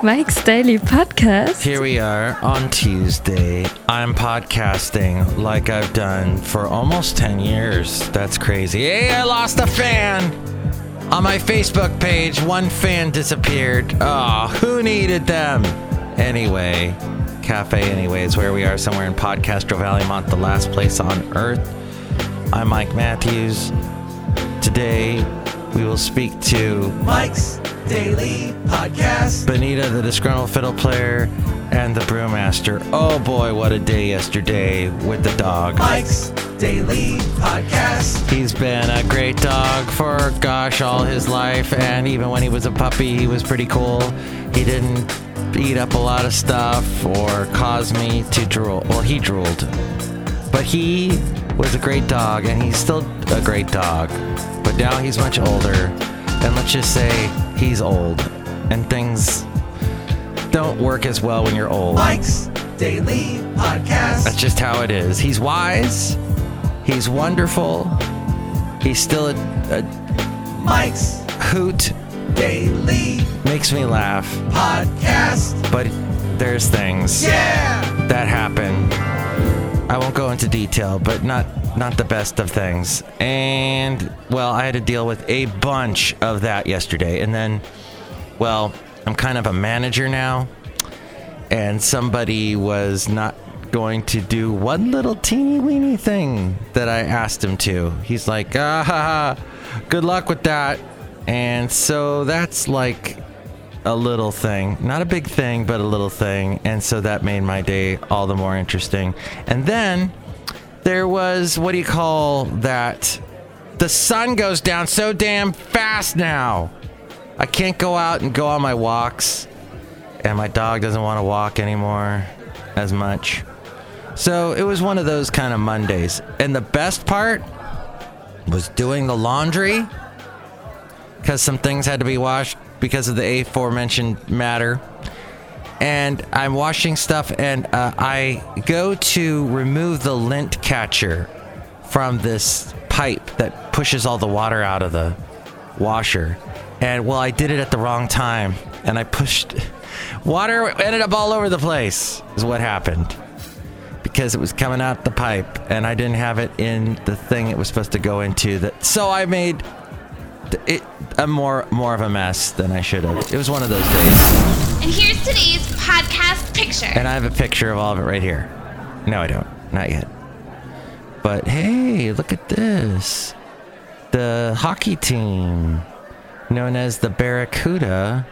[0.00, 1.60] Mike's Daily Podcast.
[1.60, 3.66] Here we are on Tuesday.
[3.88, 8.08] I'm podcasting like I've done for almost 10 years.
[8.10, 8.82] That's crazy.
[8.82, 10.22] Hey, I lost a fan!
[11.12, 13.92] On my Facebook page, one fan disappeared.
[14.00, 15.64] Oh, who needed them?
[16.16, 16.94] Anyway,
[17.42, 21.74] Cafe Anyways, where we are somewhere in Podcastro Valley, Mont, the last place on earth.
[22.52, 23.72] I'm Mike Matthews.
[24.62, 25.24] Today,
[25.74, 27.58] we will speak to Mike's
[27.88, 29.46] Daily Podcast.
[29.46, 31.28] Benita, the disgruntled fiddle player,
[31.70, 32.80] and the brewmaster.
[32.92, 35.78] Oh boy, what a day yesterday with the dog.
[35.78, 38.28] Mike's Daily Podcast.
[38.28, 42.66] He's been a great dog for, gosh, all his life, and even when he was
[42.66, 44.00] a puppy, he was pretty cool.
[44.52, 45.08] He didn't
[45.56, 48.82] eat up a lot of stuff or cause me to drool.
[48.88, 49.68] Well, he drooled.
[50.50, 51.20] But he
[51.56, 54.08] was a great dog, and he's still a great dog.
[54.64, 55.88] But now he's much older,
[56.46, 57.10] and let's just say
[57.58, 58.20] he's old,
[58.70, 59.44] and things
[60.50, 61.96] don't work as well when you're old.
[61.96, 62.46] Mike's
[62.78, 64.24] Daily Podcast.
[64.24, 65.18] That's just how it is.
[65.18, 66.16] He's wise.
[66.84, 67.84] He's wonderful.
[68.80, 69.34] He's still a,
[69.70, 69.82] a
[70.64, 71.92] Mike's hoot.
[72.34, 74.26] Daily Makes me laugh.
[74.50, 75.70] Podcast.
[75.72, 75.86] But
[76.38, 78.06] there's things Yeah.
[78.08, 78.90] that happen.
[79.88, 83.04] I won't go into detail, but not not the best of things.
[83.20, 87.20] And well, I had to deal with a bunch of that yesterday.
[87.20, 87.60] And then
[88.38, 88.72] well,
[89.06, 90.48] I'm kind of a manager now.
[91.50, 93.36] And somebody was not
[93.70, 97.90] going to do one little teeny weeny thing that I asked him to.
[98.02, 100.80] He's like, ah, ha, ha, good luck with that.
[101.26, 103.18] And so that's like
[103.86, 104.76] a little thing.
[104.80, 106.60] Not a big thing, but a little thing.
[106.64, 109.14] And so that made my day all the more interesting.
[109.46, 110.12] And then
[110.82, 113.20] there was, what do you call that?
[113.78, 116.70] The sun goes down so damn fast now.
[117.38, 119.46] I can't go out and go on my walks.
[120.20, 122.24] And my dog doesn't want to walk anymore
[122.74, 123.44] as much.
[124.16, 126.20] So it was one of those kind of Mondays.
[126.40, 127.42] And the best part
[128.48, 129.86] was doing the laundry
[131.26, 134.80] because some things had to be washed because of the aforementioned matter.
[135.80, 141.28] And I'm washing stuff, and uh, I go to remove the lint catcher
[141.88, 145.16] from this pipe that pushes all the water out of the
[145.80, 146.38] washer.
[146.80, 148.54] And well, I did it at the wrong time,
[148.84, 149.52] and I pushed
[150.24, 152.22] water ended up all over the place.
[152.36, 153.16] Is what happened
[154.04, 157.48] because it was coming out the pipe, and I didn't have it in the thing
[157.48, 158.60] it was supposed to go into.
[158.60, 159.64] That so I made
[160.66, 160.82] it
[161.18, 163.32] a more more of a mess than I should have.
[163.32, 164.46] It was one of those days.
[164.82, 166.86] And here's today's podcast picture.
[166.86, 168.50] And I have a picture of all of it right here.
[169.06, 169.46] No, I don't.
[169.72, 170.08] Not yet.
[171.22, 173.34] But hey, look at this.
[174.12, 175.82] The hockey team,
[176.50, 178.26] known as the Barracuda,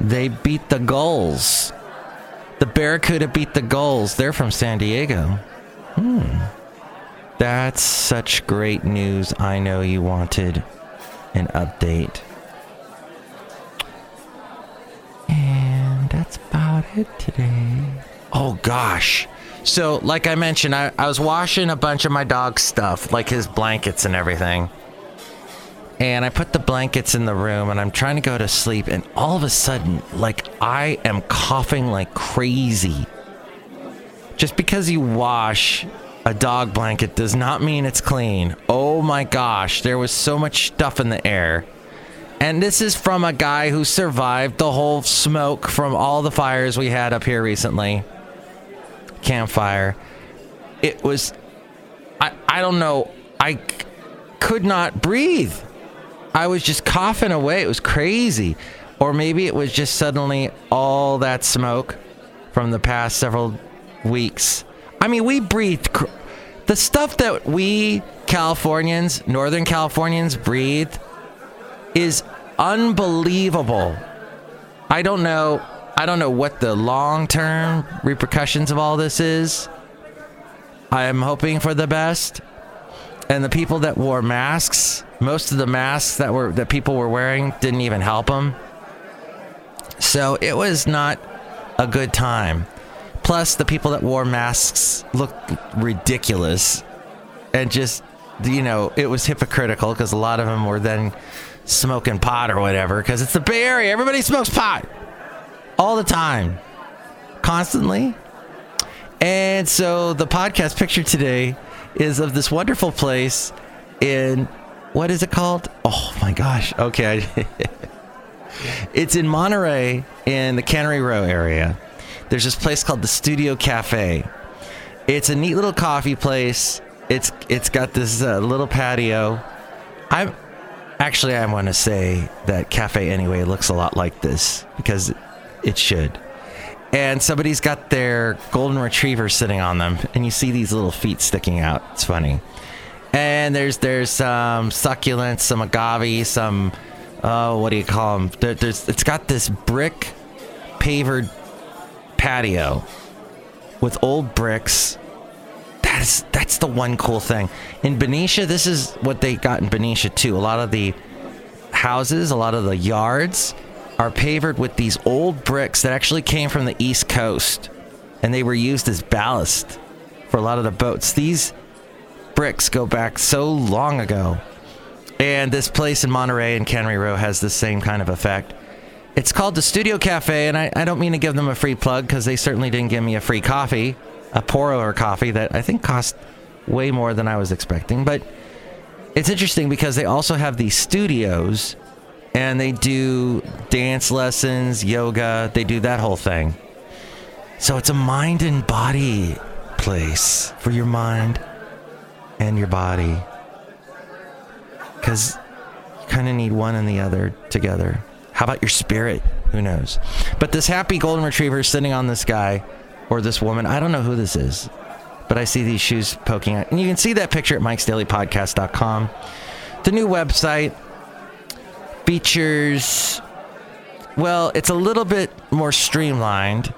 [0.00, 1.72] they beat the Gulls.
[2.58, 4.16] The Barracuda beat the Gulls.
[4.16, 5.38] They're from San Diego.
[5.94, 6.38] Hmm.
[7.38, 9.32] That's such great news.
[9.38, 10.62] I know you wanted
[11.34, 12.20] an update.
[15.28, 17.84] And that's about it today.
[18.32, 19.28] Oh gosh.
[19.62, 23.28] So, like I mentioned, I, I was washing a bunch of my dog's stuff, like
[23.28, 24.70] his blankets and everything.
[25.98, 28.86] And I put the blankets in the room and I'm trying to go to sleep.
[28.86, 33.06] And all of a sudden, like I am coughing like crazy.
[34.36, 35.84] Just because you wash
[36.24, 38.56] a dog blanket does not mean it's clean.
[38.68, 41.64] Oh my gosh, there was so much stuff in the air.
[42.40, 46.78] And this is from a guy who survived the whole smoke from all the fires
[46.78, 48.02] we had up here recently.
[49.22, 49.96] Campfire.
[50.82, 51.32] It was
[52.20, 53.10] I I don't know.
[53.38, 53.60] I c-
[54.40, 55.54] could not breathe.
[56.34, 57.62] I was just coughing away.
[57.62, 58.56] It was crazy.
[58.98, 61.96] Or maybe it was just suddenly all that smoke
[62.52, 63.58] from the past several
[64.04, 64.64] weeks.
[65.00, 66.06] I mean, we breathe cr-
[66.66, 70.94] the stuff that we Californians, Northern Californians breathe
[71.94, 72.22] is
[72.58, 73.96] unbelievable.
[74.88, 75.62] I don't know
[75.96, 79.68] I don't know what the long-term repercussions of all this is.
[80.90, 82.40] I am hoping for the best.
[83.28, 87.08] And the people that wore masks, most of the masks that were that people were
[87.08, 88.54] wearing didn't even help them.
[89.98, 91.18] So it was not
[91.78, 92.66] a good time.
[93.22, 96.82] Plus, the people that wore masks looked ridiculous,
[97.52, 98.02] and just
[98.42, 101.12] you know it was hypocritical because a lot of them were then
[101.64, 103.00] smoking pot or whatever.
[103.00, 104.88] Because it's the Bay Area, everybody smokes pot
[105.78, 106.58] all the time,
[107.42, 108.14] constantly.
[109.20, 111.56] And so the podcast picture today
[111.94, 113.52] is of this wonderful place
[114.00, 114.46] in
[114.92, 115.68] what is it called?
[115.84, 116.72] Oh my gosh.
[116.78, 117.26] Okay.
[118.92, 121.78] It's in Monterey in the Cannery Row area.
[122.28, 124.24] There's this place called the Studio Cafe.
[125.06, 126.80] It's a neat little coffee place.
[127.08, 129.42] It's it's got this uh, little patio.
[130.10, 130.34] I'm
[130.98, 135.12] actually I want to say that Cafe Anyway looks a lot like this because
[135.64, 136.18] it should.
[136.92, 141.20] And somebody's got their golden retriever sitting on them, and you see these little feet
[141.20, 141.82] sticking out.
[141.92, 142.40] It's funny.
[143.12, 146.72] And there's there's some succulents, some agave, some
[147.22, 148.30] oh what do you call them?
[148.40, 150.12] There, there's it's got this brick
[150.78, 151.28] pavered
[152.20, 152.84] patio
[153.80, 154.98] with old bricks.
[155.82, 157.48] That's that's the one cool thing.
[157.82, 160.36] In Benicia, this is what they got in Benicia too.
[160.36, 160.92] A lot of the
[161.72, 163.54] houses, a lot of the yards
[163.98, 167.70] are pavered with these old bricks that actually came from the East Coast
[168.22, 169.78] and they were used as ballast
[170.28, 171.14] for a lot of the boats.
[171.14, 171.54] These
[172.34, 174.38] bricks go back so long ago.
[175.18, 178.54] And this place in Monterey and Cannery Row has the same kind of effect.
[179.16, 181.74] It's called the Studio Cafe, and I, I don't mean to give them a free
[181.74, 183.96] plug because they certainly didn't give me a free coffee,
[184.32, 186.16] a pour over coffee that I think cost
[186.68, 188.04] way more than I was expecting.
[188.04, 188.22] But
[189.14, 191.74] it's interesting because they also have these studios
[192.34, 196.54] and they do dance lessons, yoga, they do that whole thing.
[197.58, 199.36] So it's a mind and body
[199.76, 201.40] place for your mind
[202.38, 203.16] and your body.
[204.96, 205.36] Because
[206.00, 208.02] you kind of need one and the other together.
[208.40, 209.20] How about your spirit?
[209.52, 209.98] Who knows?
[210.38, 212.64] But this happy golden retriever sitting on this guy
[213.10, 213.66] or this woman.
[213.66, 214.70] I don't know who this is,
[215.28, 216.70] but I see these shoes poking out.
[216.70, 219.10] And you can see that picture at mikesdailypodcast.com.
[219.84, 220.74] The new website
[222.06, 223.20] features,
[224.16, 226.72] well, it's a little bit more streamlined.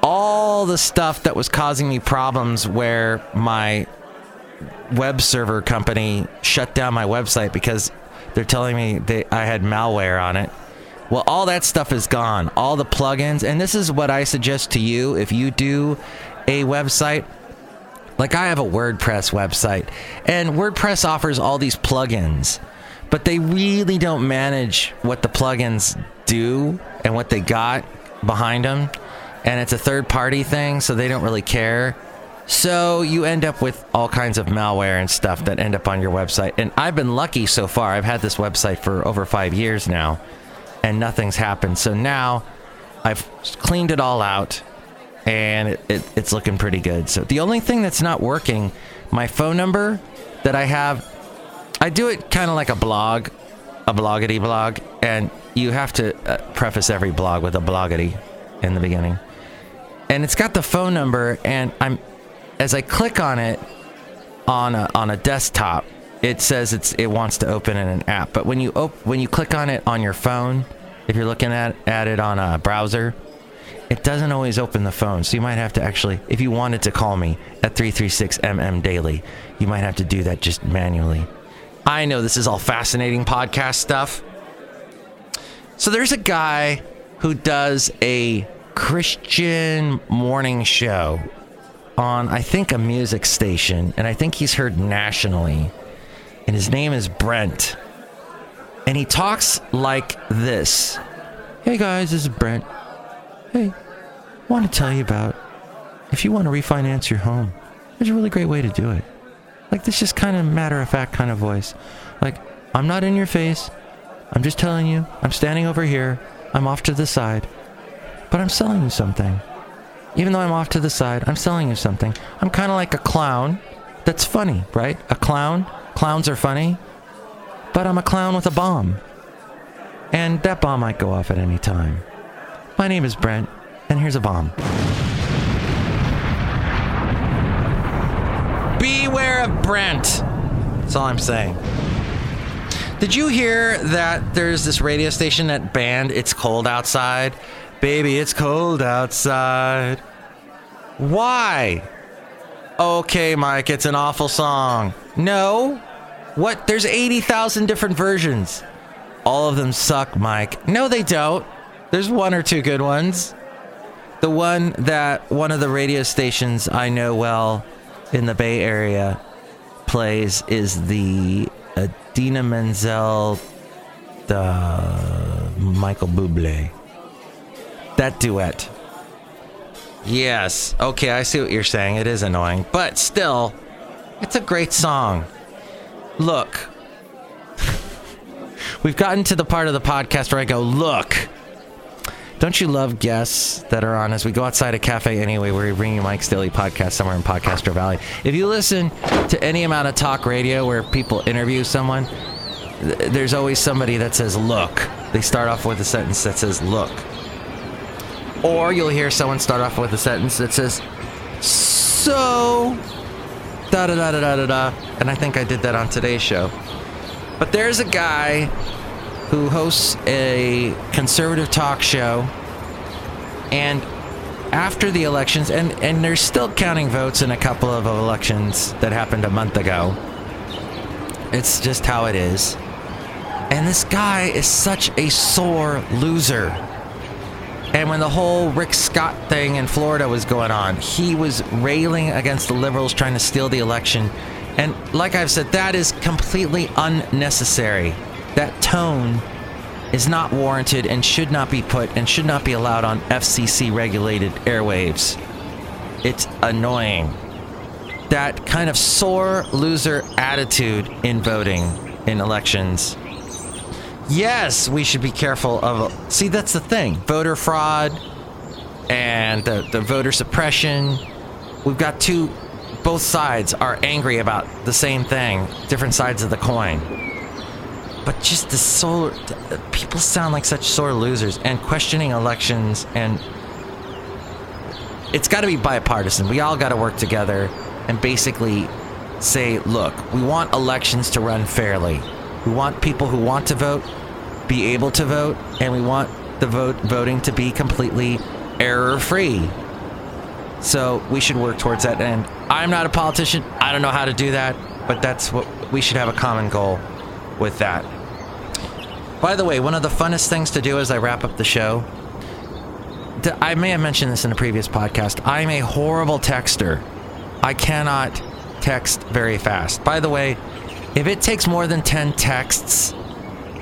[0.00, 3.88] All the stuff that was causing me problems where my
[4.92, 7.90] web server company shut down my website because
[8.34, 10.50] they're telling me they, I had malware on it.
[11.10, 12.50] Well, all that stuff is gone.
[12.56, 13.42] All the plugins.
[13.42, 15.96] And this is what I suggest to you if you do
[16.46, 17.24] a website.
[18.18, 19.88] Like I have a WordPress website,
[20.26, 22.58] and WordPress offers all these plugins,
[23.10, 25.96] but they really don't manage what the plugins
[26.26, 27.84] do and what they got
[28.26, 28.90] behind them.
[29.44, 31.96] And it's a third party thing, so they don't really care.
[32.46, 36.02] So you end up with all kinds of malware and stuff that end up on
[36.02, 36.54] your website.
[36.58, 37.92] And I've been lucky so far.
[37.92, 40.18] I've had this website for over five years now,
[40.82, 41.78] and nothing's happened.
[41.78, 42.44] So now
[43.04, 43.26] I've
[43.58, 44.62] cleaned it all out,
[45.26, 47.08] and it, it, it's looking pretty good.
[47.08, 48.72] So the only thing that's not working,
[49.10, 50.00] my phone number
[50.44, 51.06] that I have,
[51.80, 53.28] I do it kind of like a blog,
[53.86, 58.18] a bloggity blog, and you have to uh, preface every blog with a bloggity
[58.62, 59.18] in the beginning.
[60.08, 61.98] And it's got the phone number, and I'm
[62.58, 63.60] as I click on it
[64.46, 65.84] on a, on a desktop,
[66.22, 68.32] it says it's it wants to open in an app.
[68.32, 70.64] But when you op- when you click on it on your phone,
[71.06, 73.14] if you're looking at at it on a browser,
[73.90, 75.24] it doesn't always open the phone.
[75.24, 79.22] So you might have to actually, if you wanted to call me at 336mm daily,
[79.58, 81.26] you might have to do that just manually.
[81.86, 84.22] I know this is all fascinating podcast stuff.
[85.78, 86.82] So there's a guy
[87.20, 91.20] who does a Christian morning show
[91.96, 95.70] on, I think, a music station, and I think he's heard nationally.
[96.48, 97.76] And his name is Brent.
[98.86, 100.98] And he talks like this
[101.62, 102.64] Hey guys, this is Brent.
[103.52, 103.74] Hey,
[104.48, 105.36] want to tell you about
[106.10, 107.52] if you want to refinance your home,
[107.98, 109.04] there's a really great way to do it.
[109.70, 111.74] Like this just kind of matter of fact kind of voice.
[112.22, 112.38] Like,
[112.74, 113.70] I'm not in your face.
[114.32, 116.18] I'm just telling you, I'm standing over here.
[116.54, 117.46] I'm off to the side.
[118.30, 119.38] But I'm selling you something.
[120.16, 122.14] Even though I'm off to the side, I'm selling you something.
[122.40, 123.60] I'm kind of like a clown
[124.06, 124.98] that's funny, right?
[125.10, 125.66] A clown.
[125.98, 126.78] Clowns are funny.
[127.74, 128.98] But I'm a clown with a bomb.
[130.12, 131.98] And that bomb might go off at any time.
[132.78, 133.48] My name is Brent,
[133.88, 134.52] and here's a bomb.
[138.78, 140.04] Beware of Brent.
[140.82, 141.58] That's all I'm saying.
[143.00, 147.34] Did you hear that there's this radio station that banned It's Cold Outside?
[147.80, 149.98] Baby, it's cold outside.
[150.98, 151.82] Why?
[152.78, 154.94] Okay, Mike, it's an awful song.
[155.16, 155.82] No.
[156.38, 156.68] What?
[156.68, 158.62] There's 80,000 different versions.
[159.26, 160.68] All of them suck, Mike.
[160.68, 161.44] No, they don't.
[161.90, 163.34] There's one or two good ones.
[164.20, 167.64] The one that one of the radio stations I know well
[168.12, 169.20] in the Bay Area
[169.88, 173.40] plays is the Idina Menzel,
[174.28, 176.70] the Michael Bublé.
[177.96, 178.70] That duet.
[180.04, 180.76] Yes.
[180.78, 181.96] Okay, I see what you're saying.
[181.96, 183.52] It is annoying, but still,
[184.20, 185.24] it's a great song.
[186.18, 186.68] Look.
[188.82, 191.16] We've gotten to the part of the podcast where I go, look.
[192.38, 195.66] Don't you love guests that are on as we go outside a cafe anyway, where
[195.66, 197.98] we bring you Mike's Daily Podcast somewhere in Podcaster Valley?
[198.22, 198.90] If you listen
[199.28, 202.06] to any amount of talk radio where people interview someone,
[202.80, 204.88] th- there's always somebody that says, look.
[205.12, 206.92] They start off with a sentence that says, look.
[208.44, 210.80] Or you'll hear someone start off with a sentence that says,
[211.44, 212.78] so.
[213.70, 214.72] Da da da da da da.
[214.98, 216.50] And I think I did that on today's show.
[217.38, 218.46] But there's a guy
[219.30, 222.22] who hosts a conservative talk show.
[223.52, 223.82] And
[224.52, 228.92] after the elections, and, and they're still counting votes in a couple of elections that
[228.92, 229.94] happened a month ago.
[231.32, 232.56] It's just how it is.
[233.50, 236.67] And this guy is such a sore loser.
[237.74, 242.10] And when the whole Rick Scott thing in Florida was going on, he was railing
[242.10, 244.10] against the liberals trying to steal the election.
[244.56, 247.94] And like I've said, that is completely unnecessary.
[248.34, 249.20] That tone
[249.92, 253.72] is not warranted and should not be put and should not be allowed on FCC
[253.72, 255.18] regulated airwaves.
[256.04, 257.12] It's annoying.
[258.10, 261.62] That kind of sore loser attitude in voting
[262.06, 262.96] in elections
[264.08, 266.12] yes, we should be careful of.
[266.12, 267.98] See, that's the thing voter fraud
[268.88, 270.98] and the, the voter suppression.
[271.64, 272.30] We've got two,
[272.82, 276.80] both sides are angry about the same thing, different sides of the coin.
[278.04, 279.12] But just the sore,
[279.72, 283.20] people sound like such sore losers and questioning elections, and
[285.12, 286.28] it's got to be bipartisan.
[286.28, 287.50] We all got to work together
[287.86, 288.66] and basically
[289.20, 292.00] say, look, we want elections to run fairly.
[292.48, 293.82] We want people who want to vote
[294.48, 296.08] be able to vote, and we want
[296.40, 298.18] the vote voting to be completely
[298.58, 299.48] error free.
[300.60, 302.00] So we should work towards that.
[302.00, 303.42] And I'm not a politician.
[303.60, 304.56] I don't know how to do that,
[304.88, 306.80] but that's what we should have a common goal
[307.38, 307.84] with that.
[309.20, 311.44] By the way, one of the funnest things to do as I wrap up the
[311.44, 311.84] show,
[313.42, 315.26] I may have mentioned this in a previous podcast.
[315.26, 316.82] I'm a horrible texter.
[317.42, 318.22] I cannot
[318.60, 319.84] text very fast.
[319.84, 320.36] By the way,
[320.94, 322.94] if it takes more than 10 texts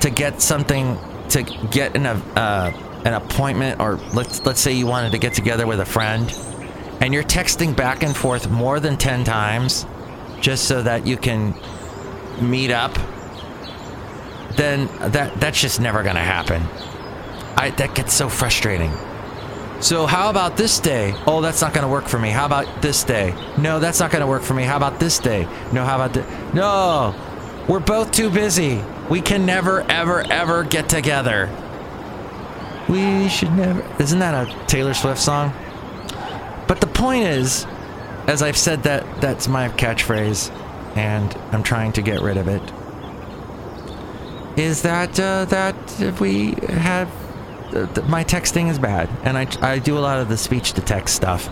[0.00, 0.98] to get something
[1.30, 2.72] to get an uh,
[3.04, 6.32] an appointment or let's let's say you wanted to get together with a friend
[7.00, 9.86] and you're texting back and forth more than 10 times
[10.40, 11.54] just so that you can
[12.40, 12.96] meet up
[14.56, 16.62] then that that's just never going to happen.
[17.56, 18.92] I that gets so frustrating.
[19.80, 21.14] So how about this day?
[21.26, 22.30] Oh, that's not to work for me.
[22.30, 23.34] How about this day?
[23.58, 24.62] No, that's not to work for me.
[24.62, 25.46] How about this day?
[25.72, 26.54] No, how about this?
[26.54, 27.14] No.
[27.68, 28.82] We're both too busy.
[29.10, 31.50] We can never ever ever get together.
[32.88, 35.52] We should never Isn't that a Taylor Swift song?
[36.66, 37.66] But the point is,
[38.26, 40.50] as I've said that that's my catchphrase
[40.96, 42.62] and I'm trying to get rid of it.
[44.58, 47.10] Is that uh, that we have
[47.74, 50.72] uh, th- my texting is bad, and I, I do a lot of the speech
[50.74, 51.48] to text stuff.